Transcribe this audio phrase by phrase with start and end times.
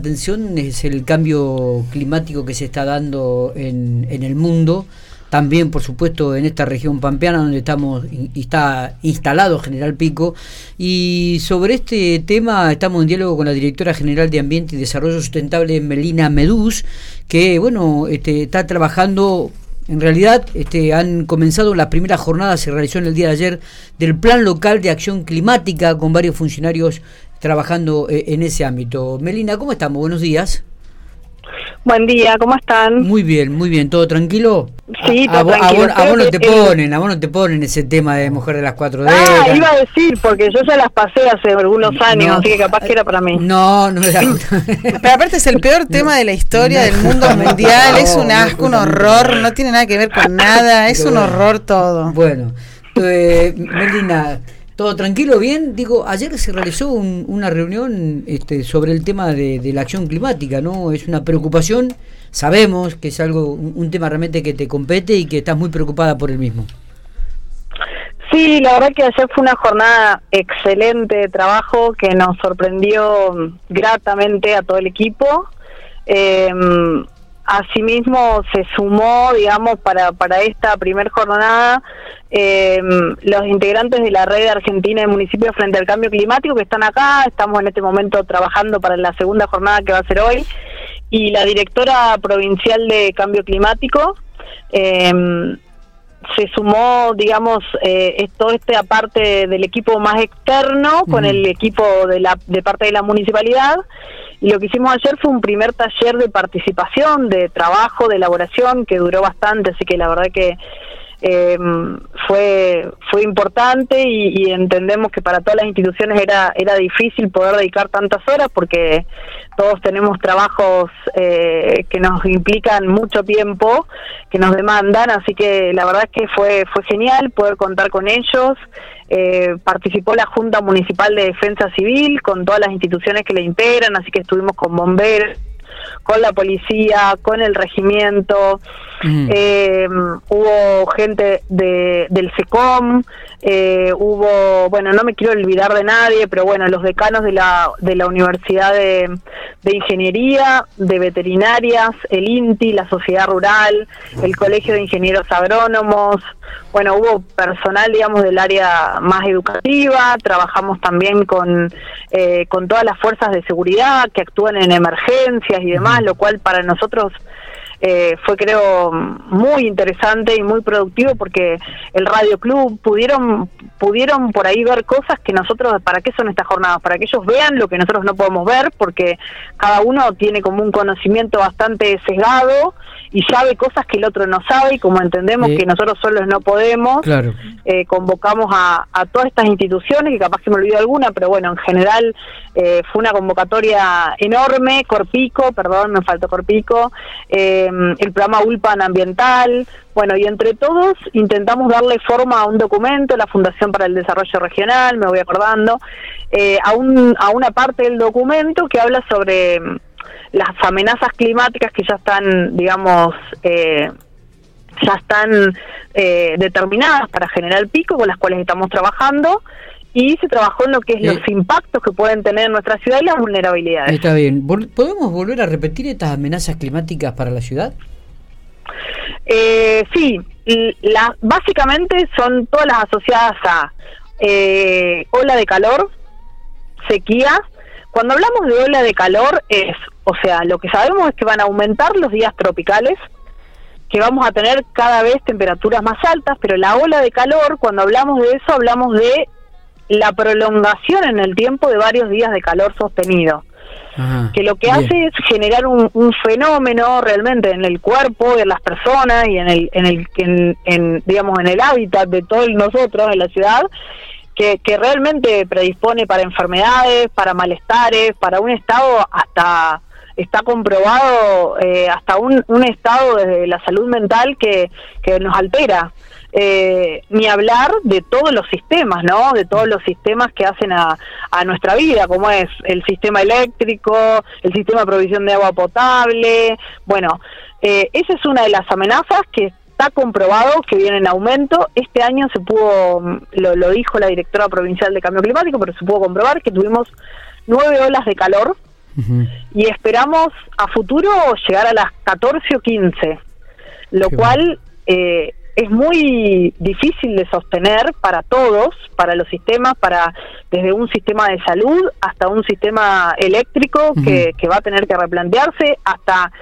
[0.00, 4.86] atención es el cambio climático que se está dando en, en el mundo,
[5.30, 10.34] también por supuesto en esta región pampeana donde estamos está instalado General Pico.
[10.76, 15.20] Y sobre este tema estamos en diálogo con la directora general de Ambiente y Desarrollo
[15.20, 16.84] Sustentable Melina Medús
[17.28, 19.52] que bueno este, está trabajando.
[19.88, 23.60] En realidad este, han comenzado las primeras jornadas, se realizó en el día de ayer,
[23.98, 27.02] del Plan Local de Acción Climática con varios funcionarios
[27.40, 29.18] trabajando eh, en ese ámbito.
[29.20, 29.98] Melina, ¿cómo estamos?
[29.98, 30.62] Buenos días.
[31.82, 33.02] Buen día, ¿cómo están?
[33.02, 34.68] Muy bien, muy bien, ¿todo tranquilo?
[35.06, 35.88] Sí, todo a, tranquilo.
[35.96, 38.62] A, vos, no te ponen, a vos no te ponen ese tema de mujer de
[38.62, 39.46] las cuatro décadas.
[39.48, 42.80] Ah, iba a decir, porque yo ya las pasé hace algunos años, así que capaz
[42.80, 43.38] que era para mí.
[43.40, 44.20] No, no era.
[45.00, 48.66] Pero aparte es el peor tema de la historia del mundo mundial, es un asco,
[48.66, 52.12] un horror, no tiene nada que ver con nada, es un horror todo.
[52.12, 52.52] Bueno,
[52.96, 54.40] eh, Melina
[54.80, 55.76] todo tranquilo, bien.
[55.76, 60.90] Digo, ayer se realizó una reunión este, sobre el tema de, la acción climática, ¿no?
[60.92, 61.88] Es una preocupación,
[62.30, 66.16] sabemos que es algo, un, tema realmente que te compete y que estás muy preocupada
[66.16, 66.64] por el mismo.
[68.32, 74.54] Sí, la verdad que ayer fue una jornada excelente de trabajo que nos sorprendió gratamente
[74.54, 75.46] a todo el equipo.
[76.06, 76.48] Eh,
[77.50, 81.82] Asimismo, se sumó, digamos, para, para esta primer jornada
[82.30, 82.78] eh,
[83.22, 87.24] los integrantes de la red argentina de municipios frente al cambio climático que están acá.
[87.26, 90.46] Estamos en este momento trabajando para la segunda jornada que va a ser hoy.
[91.10, 94.16] Y la directora provincial de cambio climático.
[94.70, 95.12] Eh,
[96.36, 102.20] se sumó, digamos, eh, todo este aparte del equipo más externo con el equipo de,
[102.20, 103.76] la, de parte de la municipalidad
[104.40, 108.86] y lo que hicimos ayer fue un primer taller de participación, de trabajo, de elaboración,
[108.86, 110.56] que duró bastante, así que la verdad que
[111.22, 111.58] eh,
[112.26, 117.88] fue fue importante y, entendemos que para todas las instituciones era era difícil poder dedicar
[117.88, 119.06] tantas horas porque
[119.56, 123.86] todos tenemos trabajos eh, que nos implican mucho tiempo
[124.30, 128.08] que nos demandan así que la verdad es que fue fue genial poder contar con
[128.08, 128.56] ellos.
[129.12, 133.96] Eh, participó la Junta Municipal de Defensa Civil con todas las instituciones que le integran,
[133.96, 135.36] así que estuvimos con bomberos,
[136.02, 138.60] con la policía, con el regimiento,
[139.02, 139.88] eh,
[140.28, 143.02] hubo gente de, del SECOM,
[143.40, 147.70] eh, hubo, bueno, no me quiero olvidar de nadie, pero bueno, los decanos de la,
[147.78, 149.08] de la Universidad de,
[149.62, 153.88] de Ingeniería, de Veterinarias, el INTI, la Sociedad Rural,
[154.22, 156.22] el Colegio de Ingenieros Agrónomos,
[156.72, 161.72] bueno, hubo personal, digamos, del área más educativa, trabajamos también con,
[162.12, 166.38] eh, con todas las fuerzas de seguridad que actúan en emergencias y demás, lo cual
[166.38, 167.12] para nosotros
[167.82, 171.56] eh, fue creo muy interesante y muy productivo porque
[171.94, 173.48] el Radio Club pudieron
[173.78, 177.24] pudieron por ahí ver cosas que nosotros para qué son estas jornadas para que ellos
[177.24, 179.18] vean lo que nosotros no podemos ver porque
[179.56, 182.74] cada uno tiene como un conocimiento bastante sesgado
[183.12, 186.40] y sabe cosas que el otro no sabe y como entendemos que nosotros solos no
[186.42, 187.00] podemos
[187.64, 191.52] eh, convocamos a, a, todas estas instituciones que capaz que me olvido alguna pero bueno
[191.52, 192.14] en general
[192.54, 196.92] eh, fue una convocatoria enorme Corpico perdón me faltó Corpico
[197.28, 199.66] eh, el programa ULPAN ambiental.
[199.94, 204.38] Bueno y entre todos intentamos darle forma a un documento la Fundación para el Desarrollo
[204.38, 205.78] Regional me voy acordando
[206.64, 209.60] a, un, a una parte del documento que habla sobre
[210.32, 213.90] las amenazas climáticas que ya están, digamos, eh,
[214.82, 215.52] ya están
[215.94, 219.42] eh, determinadas para General Pico, con las cuales estamos trabajando,
[219.92, 222.78] y se trabajó en lo que es los eh, impactos que pueden tener en nuestra
[222.78, 223.92] ciudad y las vulnerabilidades.
[223.92, 224.46] Está bien.
[224.46, 227.74] ¿Podemos volver a repetir estas amenazas climáticas para la ciudad?
[229.26, 230.20] Eh, sí,
[230.82, 233.72] la, básicamente son todas las asociadas a
[235.12, 235.90] ola de calor,
[236.88, 237.40] sequía,
[237.90, 241.40] cuando hablamos de ola de calor es, o sea, lo que sabemos es que van
[241.40, 242.96] a aumentar los días tropicales,
[243.88, 247.82] que vamos a tener cada vez temperaturas más altas, pero la ola de calor, cuando
[247.82, 249.28] hablamos de eso, hablamos de
[249.90, 253.44] la prolongación en el tiempo de varios días de calor sostenido.
[254.32, 259.26] que lo que hace es generar un, fenómeno realmente en el cuerpo de las personas
[259.28, 263.28] y en el en el en, digamos en el hábitat de todos nosotros en la
[263.28, 263.62] ciudad
[264.34, 269.82] que, realmente predispone para enfermedades, para malestares, para un estado hasta
[270.16, 274.70] está comprobado eh, hasta un, un, estado desde la salud mental que,
[275.02, 275.92] que nos altera.
[276.32, 279.32] Eh, ni hablar de todos los sistemas, ¿no?
[279.32, 280.96] De todos los sistemas que hacen a,
[281.30, 283.96] a nuestra vida, como es el sistema eléctrico,
[284.42, 286.56] el sistema de provisión de agua potable.
[286.86, 287.20] Bueno,
[287.62, 291.68] eh, esa es una de las amenazas que está comprobado que viene en aumento.
[291.74, 296.00] Este año se pudo, lo, dijo la directora provincial de cambio climático, pero se pudo
[296.00, 296.88] comprobar que tuvimos
[297.46, 298.56] nueve olas de calor
[299.54, 300.28] y esperamos
[300.58, 301.10] a futuro
[301.48, 303.18] llegar a las 14 o 15,
[303.92, 310.14] lo cual eh, es muy difícil de sostener para todos, para los sistemas, para
[310.50, 314.96] desde un sistema de salud hasta un sistema eléctrico que, que va a tener que
[314.96, 316.32] replantearse, hasta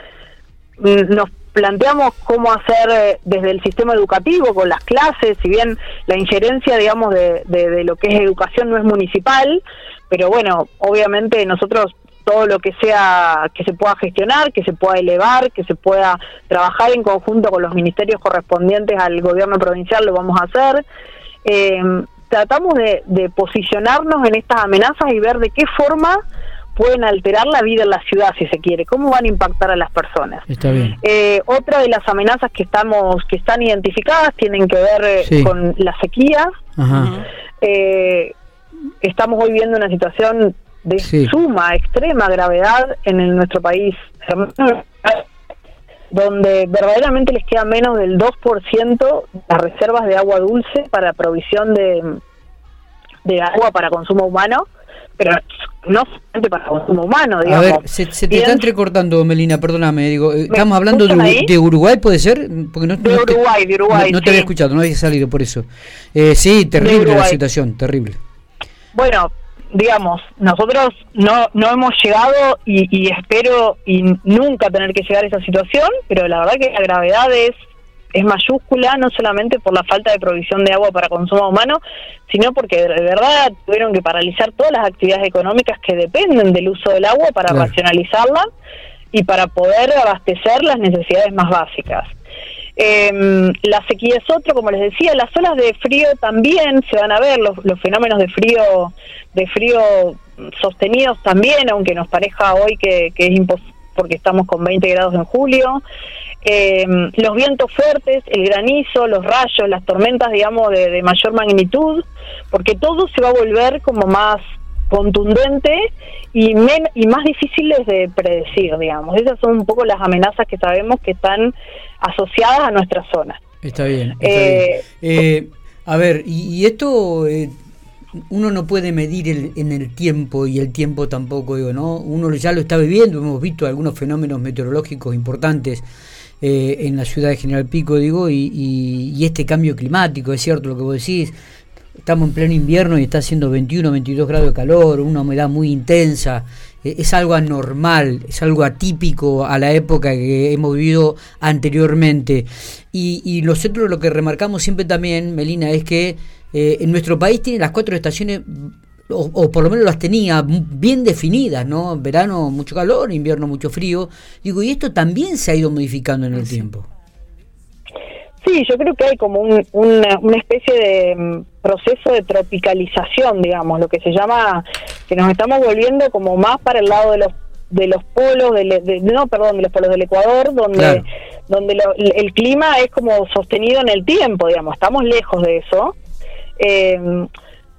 [0.78, 5.76] mm, nos planteamos cómo hacer eh, desde el sistema educativo con las clases, si bien
[6.06, 9.62] la injerencia, digamos, de, de, lo que es educación no es municipal,
[10.08, 11.94] pero bueno, obviamente nosotros
[12.28, 16.18] todo lo que sea que se pueda gestionar, que se pueda elevar, que se pueda
[16.46, 20.84] trabajar en conjunto con los ministerios correspondientes al gobierno provincial, lo vamos a hacer.
[21.44, 21.80] Eh,
[22.28, 26.18] tratamos de, de posicionarnos en estas amenazas y ver de qué forma
[26.74, 29.76] pueden alterar la vida en la ciudad, si se quiere, cómo van a impactar a
[29.76, 30.44] las personas.
[30.48, 30.96] Está bien.
[31.02, 35.74] Eh, otra de las amenazas que estamos, que están identificadas, tienen que ver eh, con
[35.78, 36.48] la sequía.
[37.60, 38.32] Eh,
[39.00, 40.54] estamos hoy viendo una situación
[40.84, 40.98] de
[41.30, 43.94] suma, extrema gravedad en nuestro país,
[46.10, 52.18] donde verdaderamente les queda menos del 2% las reservas de agua dulce para provisión de,
[53.24, 54.66] de agua para consumo humano
[55.18, 55.32] pero
[55.88, 57.66] no solamente para consumo humano, digamos.
[57.66, 62.20] A ver, se, te está entrecortando, Melina, perdóname, digo, eh, estamos hablando de, Uruguay, ¿puede
[62.20, 62.48] ser?
[62.72, 64.12] Porque no, de Uruguay, de Uruguay.
[64.12, 65.64] No, te había escuchado, no había salido por eso.
[66.14, 68.14] Eh, sí, terrible la situación, terrible.
[68.94, 69.32] Bueno,
[69.72, 75.28] digamos, nosotros no, no hemos llegado y, y espero y nunca tener que llegar a
[75.28, 77.54] esa situación, pero la verdad que la gravedad es
[78.12, 81.80] es mayúscula, no solamente por la falta de provisión de agua para consumo humano,
[82.30, 86.90] sino porque de verdad tuvieron que paralizar todas las actividades económicas que dependen del uso
[86.90, 88.44] del agua para racionalizarla
[89.12, 92.06] y para poder abastecer las necesidades más básicas.
[92.80, 97.10] Em, la sequía es otro, como les decía, las olas de frío también se van
[97.10, 98.92] a ver, los, los fenómenos de frío,
[99.34, 99.80] de frío
[100.60, 105.14] sostenidos también, aunque nos parezca hoy que, que es imposible porque estamos con 20 grados
[105.14, 105.82] en julio.
[106.44, 106.86] Eh,
[107.16, 112.04] los vientos fuertes, el granizo, los rayos, las tormentas, digamos, de, mayor magnitud,
[112.48, 114.40] porque todo se va a volver como más
[114.88, 115.92] contundente
[116.32, 119.16] y, y más difíciles de predecir, digamos.
[119.16, 121.54] Esas son un poco las amenazas que sabemos que están
[122.00, 123.40] asociadas a nuestra zona.
[123.62, 124.14] Está bien.
[124.20, 125.48] Eh, eh,
[125.84, 127.26] a ver, y, esto
[128.30, 131.96] uno no puede medir el, en el tiempo y el tiempo tampoco, digo, ¿no?
[131.96, 135.82] Uno ya lo está viviendo, hemos visto algunos fenómenos meteorológicos importantes
[136.40, 140.76] eh, en la ciudad de General Pico, digo, y, este cambio climático, es cierto lo
[140.76, 141.32] que vos decís,
[141.98, 145.70] estamos en pleno invierno y está haciendo 21, 22 grados de calor, una humedad muy
[145.70, 146.44] intensa,
[146.84, 152.46] eh, es algo anormal, es algo atípico a la época que hemos vivido anteriormente.
[152.92, 156.16] Y, y nosotros lo que remarcamos siempre también, Melina, es que
[156.52, 158.40] eh, en nuestro país tiene las cuatro estaciones
[159.10, 161.98] o, por lo menos las tenía bien definidas, ¿no?
[161.98, 164.08] Verano mucho calor, invierno mucho frío.
[164.44, 166.86] Digo, y esto también se ha ido modificando en el tiempo.
[168.48, 173.78] Sí, yo creo que hay como un, una, especie de mm, proceso de tropicalización, digamos,
[173.78, 174.64] lo que se llama,
[175.06, 177.32] que nos estamos volviendo como más para el lado de los
[177.70, 181.02] de los polos, de, no, perdón, de los polos del Ecuador, donde,
[181.48, 181.76] donde
[182.16, 185.94] el clima es como sostenido en el tiempo, digamos, estamos lejos de eso.
[186.58, 186.98] Eh,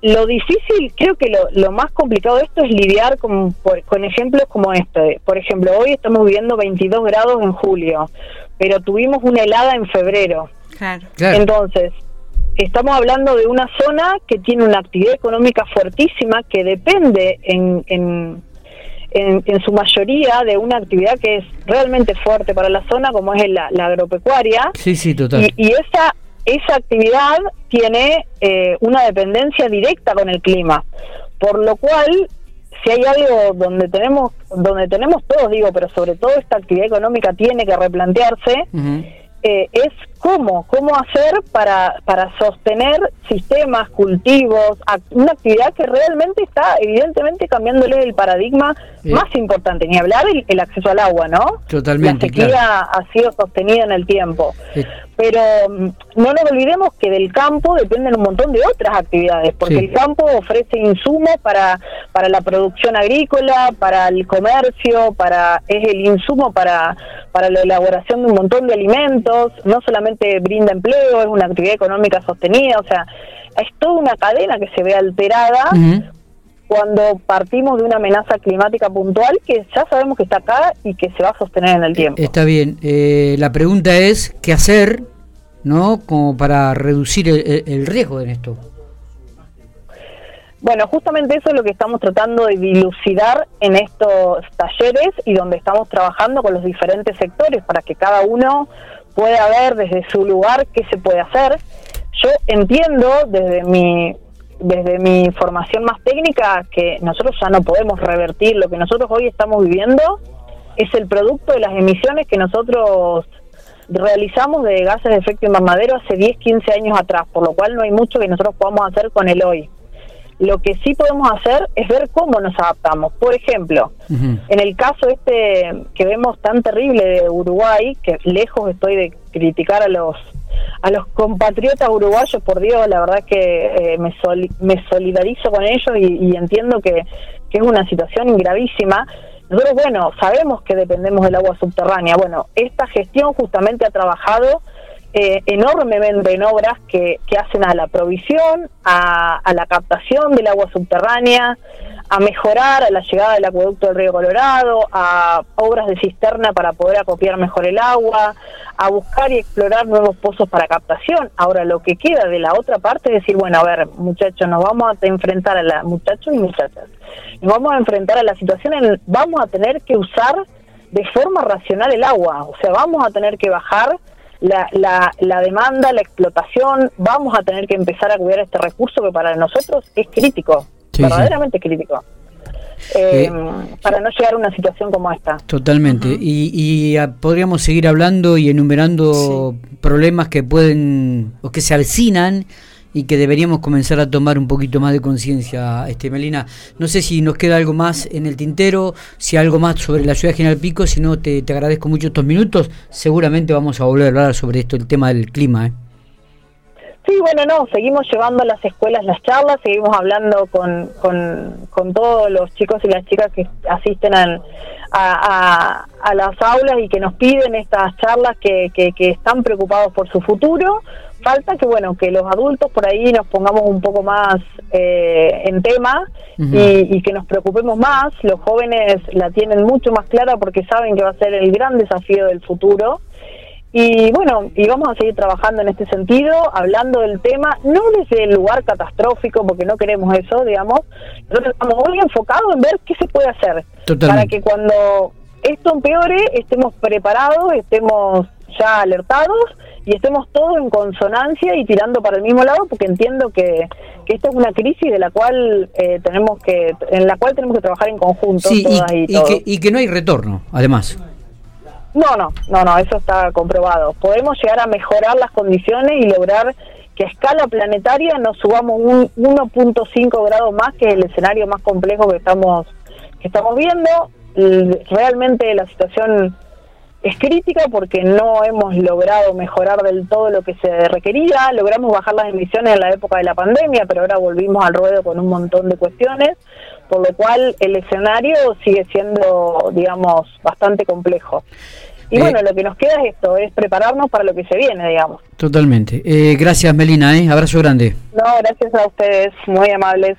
[0.03, 3.51] lo difícil, creo que lo, lo, más complicado de esto es lidiar con,
[3.85, 5.19] con ejemplos como este.
[5.25, 8.09] Por ejemplo, hoy estamos viviendo 22 grados en julio,
[8.59, 10.49] pero tuvimos una helada en febrero.
[10.79, 11.37] Claro.
[11.37, 11.91] Entonces,
[12.55, 18.43] estamos hablando de una zona que tiene una actividad económica fuertísima que depende en, en,
[19.11, 23.49] en, su mayoría de una actividad que es realmente fuerte para la zona, como es
[23.49, 24.71] la, agropecuaria.
[24.73, 25.43] Sí, sí, total.
[25.57, 26.13] Y, y esa
[26.45, 30.83] esa actividad tiene eh, una dependencia directa con el clima,
[31.39, 32.27] por lo cual
[32.83, 37.33] si hay algo donde tenemos donde tenemos todos digo, pero sobre todo esta actividad económica
[37.33, 38.53] tiene que replantearse
[39.43, 44.77] eh, es cómo, cómo hacer para, para sostener sistemas, cultivos,
[45.11, 50.89] una actividad que realmente está evidentemente cambiándole el paradigma más importante, ni hablar el, acceso
[50.89, 51.61] al agua, ¿no?
[51.67, 52.27] Totalmente.
[52.27, 54.53] La sequía ha sido sostenida en el tiempo.
[55.15, 59.79] Pero mm, no nos olvidemos que del campo dependen un montón de otras actividades, porque
[59.79, 61.79] el campo ofrece insumos para,
[62.11, 66.95] para la producción agrícola, para el comercio, para es el insumo para,
[67.31, 70.08] para la elaboración de un montón de alimentos, no solamente
[70.41, 73.05] brinda empleo, es una actividad económica sostenida, o sea,
[73.57, 75.71] es toda una cadena que se ve alterada
[76.67, 81.09] cuando partimos de una amenaza climática puntual que ya sabemos que está acá y que
[81.17, 82.21] se va a sostener en el tiempo.
[82.21, 85.03] Está bien, eh, la pregunta es, ¿qué hacer,
[85.63, 88.55] no, como para reducir el, el riesgo en esto?
[90.61, 95.55] Bueno, justamente eso es lo que estamos tratando de dilucidar en estos talleres y donde
[95.57, 98.67] estamos trabajando con los diferentes sectores para que cada uno
[99.19, 101.59] pueda ver desde su lugar qué se puede hacer.
[102.23, 104.15] Yo entiendo desde mi
[104.61, 109.27] desde mi formación más técnica que nosotros ya no podemos revertir lo que nosotros hoy
[109.27, 110.19] estamos viviendo
[110.75, 113.25] es el producto de las emisiones que nosotros
[113.87, 117.83] realizamos de gases de efecto invernadero hace 10, 15 años atrás, por lo cual no
[117.83, 119.69] hay mucho que nosotros podamos hacer con el hoy.
[120.39, 123.11] Lo que sí podemos hacer es ver cómo nos adaptamos.
[123.13, 128.95] Por ejemplo, en el caso este que vemos tan terrible de Uruguay, que lejos estoy
[128.95, 130.15] de criticar a los
[130.81, 134.13] a los compatriotas uruguayos, por Dios, la verdad es que eh, me,
[134.61, 137.03] me solidarizo con ellos y, entiendo que,
[137.49, 139.05] que es una situación gravísima.
[139.49, 142.15] Nosotros, bueno, sabemos que dependemos del agua subterránea.
[142.15, 144.61] Bueno, esta gestión justamente ha trabajado
[145.11, 150.69] eh, enormemente en obras que, que, hacen a la provisión, a, la captación del agua
[150.71, 151.57] subterránea,
[152.09, 156.73] a mejorar a la llegada del acueducto del río Colorado, a obras de cisterna para
[156.73, 158.35] poder acopiar mejor el agua,
[158.77, 161.31] a buscar y explorar nuevos pozos para captación.
[161.37, 164.63] Ahora, lo que queda de la otra parte es decir, bueno, a ver, muchachos, nos
[164.63, 166.85] vamos a enfrentar a la, muchachos y muchachas,
[167.41, 170.35] nos vamos a enfrentar a la situación en, vamos a tener que usar
[170.91, 173.97] de forma racional el agua, o sea, vamos a tener que bajar
[174.41, 179.01] la, la, la, demanda, la explotación, vamos a tener que empezar a cuidar este recurso
[179.01, 180.65] que para nosotros es crítico,
[180.97, 182.03] verdaderamente crítico.
[182.95, 183.31] Eh, eh,
[183.81, 185.37] para no llegar a una situación como esta.
[185.45, 186.07] Totalmente.
[186.19, 192.45] Y, y ah, podríamos seguir hablando y enumerando problemas que pueden o que se avecinan
[192.93, 196.45] y que deberíamos comenzar a tomar un poquito más de conciencia, este Melina.
[196.77, 200.15] No sé si nos queda algo más en el tintero, si algo más sobre la
[200.15, 202.69] ciudad de General Pico, si no te, te agradezco mucho estos minutos.
[202.89, 205.67] Seguramente vamos a volver a hablar sobre esto, el tema del clima.
[205.67, 205.71] ¿eh?
[207.09, 211.93] Sí, bueno, no, seguimos llevando a las escuelas las charlas, seguimos hablando con, con, con
[211.93, 214.41] todos los chicos y las chicas que asisten a,
[214.91, 220.07] a, las aulas y que nos piden estas charlas que, que, que están preocupados por
[220.09, 220.81] su futuro
[221.21, 224.37] falta que bueno que los adultos por ahí nos pongamos un poco más
[224.71, 226.05] eh, en tema
[226.37, 228.13] y, que nos preocupemos más.
[228.23, 231.77] Los jóvenes la tienen mucho más clara porque saben que va a ser el gran
[231.77, 233.01] desafío del futuro.
[233.71, 238.23] Y bueno y vamos a seguir trabajando en este sentido hablando del tema no desde
[238.23, 240.79] el lugar catastrófico porque no queremos eso digamos.
[241.29, 243.65] Nosotros estamos muy enfocados en ver qué se puede hacer.
[243.99, 245.11] Para que cuando
[245.43, 248.27] esto empeore estemos preparados estemos
[248.57, 253.29] ya alertados y estemos todos en consonancia y tirando para el mismo lado porque entiendo
[253.29, 253.67] que,
[254.05, 257.55] que esta es una crisis de la cual eh, tenemos que en la cual tenemos
[257.55, 258.63] que trabajar en conjunto y,
[259.07, 260.97] Que, y que no hay retorno además.
[261.93, 263.93] No no no no eso está comprobado.
[263.93, 266.55] Podemos llegar a mejorar las condiciones y lograr
[266.95, 272.07] que a escala planetaria nos subamos un 1.5 grados más que el escenario más complejo
[272.09, 272.67] que estamos
[273.19, 273.89] que estamos viendo.
[274.91, 276.35] Realmente la situación
[277.01, 282.13] es crítica porque no hemos logrado mejorar del todo lo que se requería, logramos bajar
[282.13, 285.27] las emisiones en la época de la pandemia, pero ahora volvimos al ruedo con un
[285.27, 286.37] montón de cuestiones,
[286.89, 291.43] por lo cual el escenario sigue siendo, digamos, bastante complejo.
[292.11, 294.57] Y eh, bueno, lo que nos queda es esto, es prepararnos para lo que se
[294.57, 295.21] viene, digamos.
[295.37, 296.01] Totalmente.
[296.03, 297.29] Eh, gracias, Melina, ¿eh?
[297.29, 297.95] abrazo grande.
[298.13, 300.17] No, gracias a ustedes, muy amables.